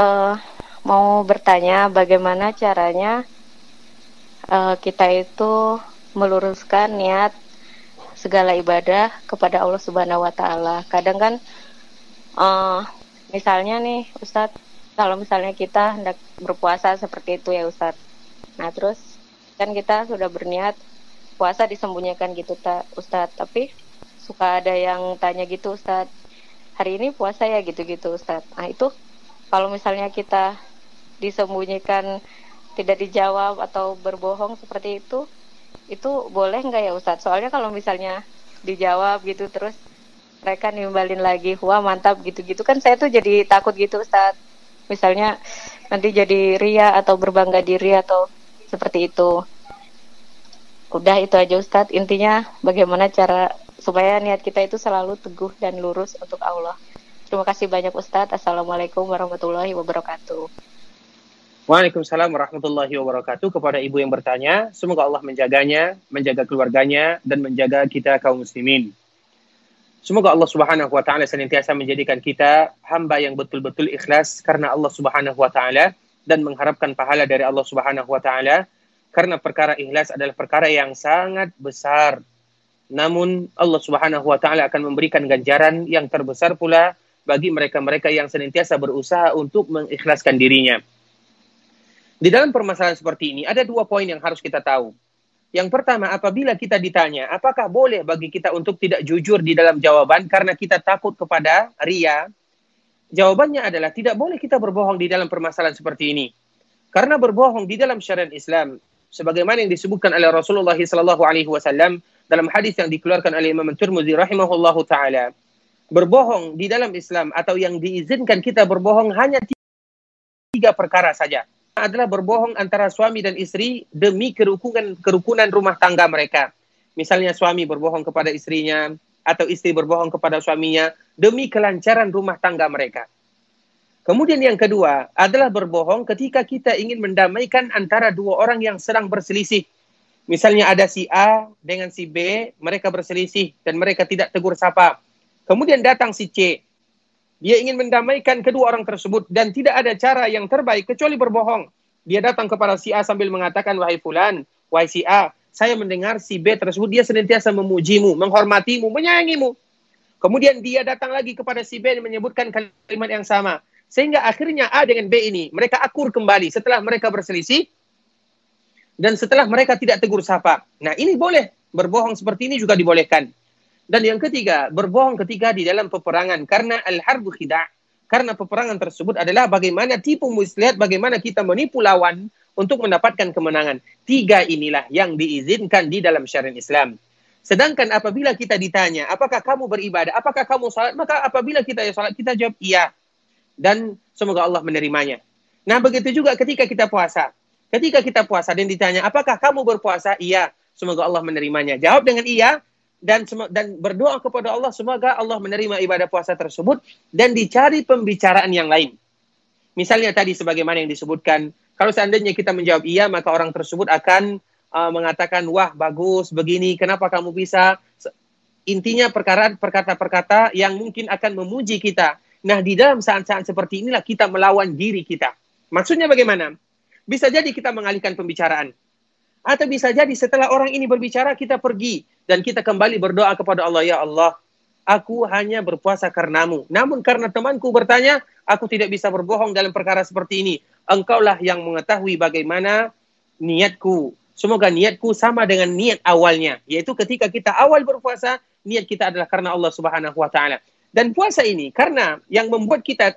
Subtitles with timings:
[0.00, 0.34] uh,
[0.82, 3.28] mau bertanya bagaimana caranya
[4.48, 5.76] uh, kita itu
[6.16, 7.36] meluruskan niat
[8.16, 10.82] segala ibadah kepada Allah Subhanahu wa taala.
[10.88, 11.34] Kadang kan
[12.36, 12.80] uh,
[13.30, 14.56] misalnya nih Ustadz
[14.98, 18.00] kalau misalnya kita hendak berpuasa seperti itu ya Ustadz.
[18.60, 19.00] Nah, terus
[19.56, 20.76] kan kita sudah berniat
[21.40, 23.72] puasa disembunyikan gitu ta, Ustadz, tapi
[24.20, 26.12] suka ada yang tanya gitu Ustadz,
[26.76, 28.44] hari ini puasa ya gitu-gitu Ustadz.
[28.60, 28.92] Nah, itu
[29.50, 30.44] kalau misalnya kita
[31.24, 32.04] disembunyikan
[32.78, 35.26] tidak dijawab atau berbohong seperti itu
[35.96, 37.24] itu boleh nggak ya Ustadz?
[37.26, 38.22] Soalnya kalau misalnya
[38.68, 39.76] dijawab gitu terus
[40.44, 44.38] mereka nimbalin lagi, wah mantap gitu-gitu kan saya tuh jadi takut gitu Ustadz.
[44.92, 45.38] Misalnya
[45.92, 48.20] nanti jadi ria atau berbangga diri atau
[48.72, 49.42] seperti itu.
[50.96, 52.32] Udah itu aja Ustadz, intinya
[52.66, 53.40] bagaimana cara
[53.86, 56.76] supaya niat kita itu selalu teguh dan lurus untuk Allah.
[57.30, 58.34] Terima kasih banyak Ustadz.
[58.34, 60.50] Assalamualaikum warahmatullahi wabarakatuh.
[61.70, 64.74] Waalaikumsalam warahmatullahi wabarakatuh kepada ibu yang bertanya.
[64.74, 68.90] Semoga Allah menjaganya, menjaga keluarganya, dan menjaga kita kaum muslimin.
[70.02, 75.38] Semoga Allah Subhanahu wa taala senantiasa menjadikan kita hamba yang betul-betul ikhlas karena Allah Subhanahu
[75.38, 75.94] wa taala
[76.26, 78.66] dan mengharapkan pahala dari Allah Subhanahu wa taala
[79.14, 82.26] karena perkara ikhlas adalah perkara yang sangat besar.
[82.90, 86.98] Namun Allah Subhanahu wa taala akan memberikan ganjaran yang terbesar pula
[87.30, 90.82] bagi mereka-mereka yang senantiasa berusaha untuk mengikhlaskan dirinya.
[92.18, 94.90] Di dalam permasalahan seperti ini ada dua poin yang harus kita tahu.
[95.50, 100.30] Yang pertama, apabila kita ditanya, apakah boleh bagi kita untuk tidak jujur di dalam jawaban
[100.30, 102.30] karena kita takut kepada ria?
[103.10, 106.26] Jawabannya adalah tidak boleh kita berbohong di dalam permasalahan seperti ini.
[106.94, 108.78] Karena berbohong di dalam syariat Islam,
[109.10, 111.98] sebagaimana yang disebutkan oleh Rasulullah wasallam
[112.30, 115.34] dalam hadis yang dikeluarkan oleh Imam Tirmidzi rahimahullahu taala,
[115.90, 119.42] berbohong di dalam Islam atau yang diizinkan kita berbohong hanya
[120.54, 126.54] tiga perkara saja adalah berbohong antara suami dan istri demi kerukunan kerukunan rumah tangga mereka.
[126.94, 128.90] Misalnya suami berbohong kepada istrinya
[129.22, 133.06] atau istri berbohong kepada suaminya demi kelancaran rumah tangga mereka.
[134.00, 139.62] Kemudian yang kedua adalah berbohong ketika kita ingin mendamaikan antara dua orang yang sedang berselisih.
[140.26, 144.98] Misalnya ada si A dengan si B, mereka berselisih dan mereka tidak tegur sapa.
[145.50, 146.62] Kemudian datang si C,
[147.42, 151.66] dia ingin mendamaikan kedua orang tersebut dan tidak ada cara yang terbaik kecuali berbohong.
[152.06, 156.38] Dia datang kepada si A sambil mengatakan, wahai fulan, wahai si A, saya mendengar si
[156.38, 159.58] B tersebut dia senantiasa memujimu, menghormatimu, menyayangimu.
[160.22, 163.58] Kemudian dia datang lagi kepada si B dan menyebutkan kalimat yang sama.
[163.90, 167.66] Sehingga akhirnya A dengan B ini, mereka akur kembali setelah mereka berselisih
[168.94, 170.62] dan setelah mereka tidak tegur sapa.
[170.78, 173.26] Nah ini boleh, berbohong seperti ini juga dibolehkan.
[173.90, 177.66] Dan yang ketiga, berbohong ketika di dalam peperangan karena al-harbu khida'.
[178.06, 183.82] Karena peperangan tersebut adalah bagaimana tipu muslihat, bagaimana kita menipu lawan untuk mendapatkan kemenangan.
[184.06, 186.98] Tiga inilah yang diizinkan di dalam syariat Islam.
[187.42, 192.14] Sedangkan apabila kita ditanya, apakah kamu beribadah, apakah kamu salat, maka apabila kita ya salat,
[192.14, 192.94] kita jawab iya.
[193.58, 195.18] Dan semoga Allah menerimanya.
[195.66, 197.34] Nah begitu juga ketika kita puasa.
[197.70, 200.14] Ketika kita puasa dan ditanya, apakah kamu berpuasa?
[200.18, 200.50] Iya.
[200.74, 201.78] Semoga Allah menerimanya.
[201.78, 202.58] Jawab dengan iya,
[203.00, 208.68] dan dan berdoa kepada Allah semoga Allah menerima ibadah puasa tersebut dan dicari pembicaraan yang
[208.68, 208.94] lain.
[209.72, 211.48] Misalnya tadi sebagaimana yang disebutkan,
[211.80, 214.36] kalau seandainya kita menjawab iya maka orang tersebut akan
[214.68, 217.80] uh, mengatakan wah bagus begini, kenapa kamu bisa?
[218.68, 222.20] Intinya perkara perkata-perkata yang mungkin akan memuji kita.
[222.44, 225.32] Nah, di dalam saat-saat seperti inilah kita melawan diri kita.
[225.72, 226.52] Maksudnya bagaimana?
[227.08, 228.76] Bisa jadi kita mengalihkan pembicaraan.
[229.40, 233.82] Atau bisa jadi setelah orang ini berbicara kita pergi dan kita kembali berdoa kepada Allah,
[233.84, 234.36] ya Allah,
[234.84, 236.66] aku hanya berpuasa karenamu.
[236.66, 240.54] Namun karena temanku bertanya, aku tidak bisa berbohong dalam perkara seperti ini.
[240.90, 242.90] Engkaulah yang mengetahui bagaimana
[243.38, 244.14] niatku.
[244.34, 249.52] Semoga niatku sama dengan niat awalnya, yaitu ketika kita awal berpuasa, niat kita adalah karena
[249.52, 250.64] Allah Subhanahu wa taala.
[250.90, 253.14] Dan puasa ini karena yang membuat kita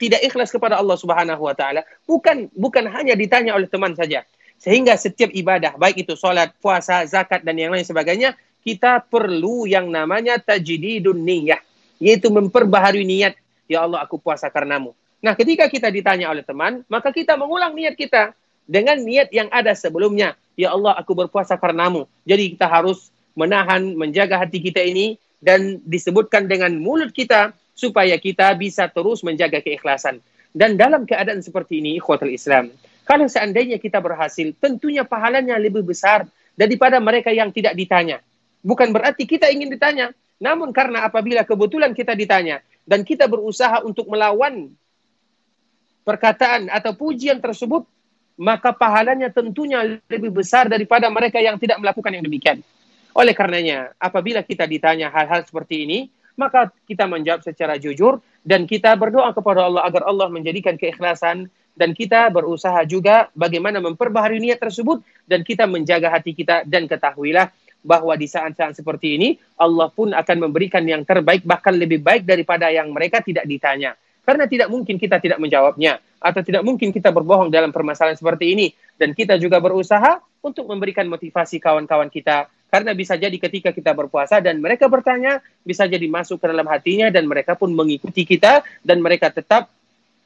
[0.00, 4.24] tidak ikhlas kepada Allah Subhanahu wa taala bukan bukan hanya ditanya oleh teman saja,
[4.62, 9.90] sehingga setiap ibadah, baik itu sholat, puasa, zakat, dan yang lain sebagainya, kita perlu yang
[9.90, 11.58] namanya tajdidun niyah.
[11.98, 13.34] Yaitu memperbaharui niat.
[13.66, 14.94] Ya Allah, aku puasa karenamu.
[15.18, 19.74] Nah, ketika kita ditanya oleh teman, maka kita mengulang niat kita dengan niat yang ada
[19.74, 20.38] sebelumnya.
[20.54, 22.06] Ya Allah, aku berpuasa karenamu.
[22.22, 28.54] Jadi kita harus menahan, menjaga hati kita ini dan disebutkan dengan mulut kita supaya kita
[28.54, 30.22] bisa terus menjaga keikhlasan.
[30.54, 32.70] Dan dalam keadaan seperti ini, ikhwatul Islam,
[33.02, 38.22] kalau seandainya kita berhasil, tentunya pahalanya lebih besar daripada mereka yang tidak ditanya.
[38.62, 44.06] Bukan berarti kita ingin ditanya, namun karena apabila kebetulan kita ditanya dan kita berusaha untuk
[44.06, 44.70] melawan
[46.06, 47.86] perkataan atau pujian tersebut,
[48.38, 52.58] maka pahalanya tentunya lebih besar daripada mereka yang tidak melakukan yang demikian.
[53.12, 55.98] Oleh karenanya, apabila kita ditanya hal-hal seperti ini,
[56.34, 61.96] maka kita menjawab secara jujur dan kita berdoa kepada Allah agar Allah menjadikan keikhlasan dan
[61.96, 67.48] kita berusaha juga bagaimana memperbaharui niat tersebut dan kita menjaga hati kita dan ketahuilah
[67.82, 69.28] bahwa di saat-saat seperti ini
[69.58, 73.98] Allah pun akan memberikan yang terbaik bahkan lebih baik daripada yang mereka tidak ditanya.
[74.22, 78.70] Karena tidak mungkin kita tidak menjawabnya atau tidak mungkin kita berbohong dalam permasalahan seperti ini
[78.94, 84.38] dan kita juga berusaha untuk memberikan motivasi kawan-kawan kita karena bisa jadi ketika kita berpuasa
[84.38, 89.02] dan mereka bertanya bisa jadi masuk ke dalam hatinya dan mereka pun mengikuti kita dan
[89.02, 89.68] mereka tetap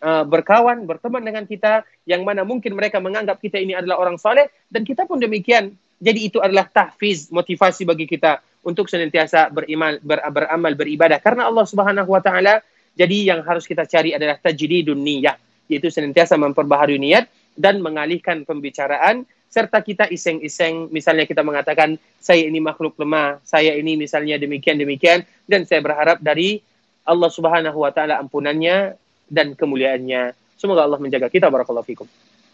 [0.02, 4.48] uh, berkawan berteman dengan kita yang mana mungkin mereka menganggap kita ini adalah orang soleh
[4.68, 5.72] dan kita pun demikian.
[5.96, 11.16] Jadi itu adalah tahfiz motivasi bagi kita untuk senantiasa beriman ber, beramal beribadah.
[11.22, 12.60] Karena Allah Subhanahu wa taala
[12.96, 15.36] jadi yang harus kita cari adalah tajdidun niyah,
[15.68, 20.92] yaitu senantiasa memperbaharui niat dan mengalihkan pembicaraan serta kita iseng-iseng.
[20.92, 26.20] Misalnya kita mengatakan saya ini makhluk lemah, saya ini misalnya demikian demikian dan saya berharap
[26.20, 26.60] dari
[27.06, 30.34] Allah Subhanahu wa taala ampunannya dan kemuliaannya.
[30.56, 32.08] Semoga Allah menjaga kita barakallahu fikum.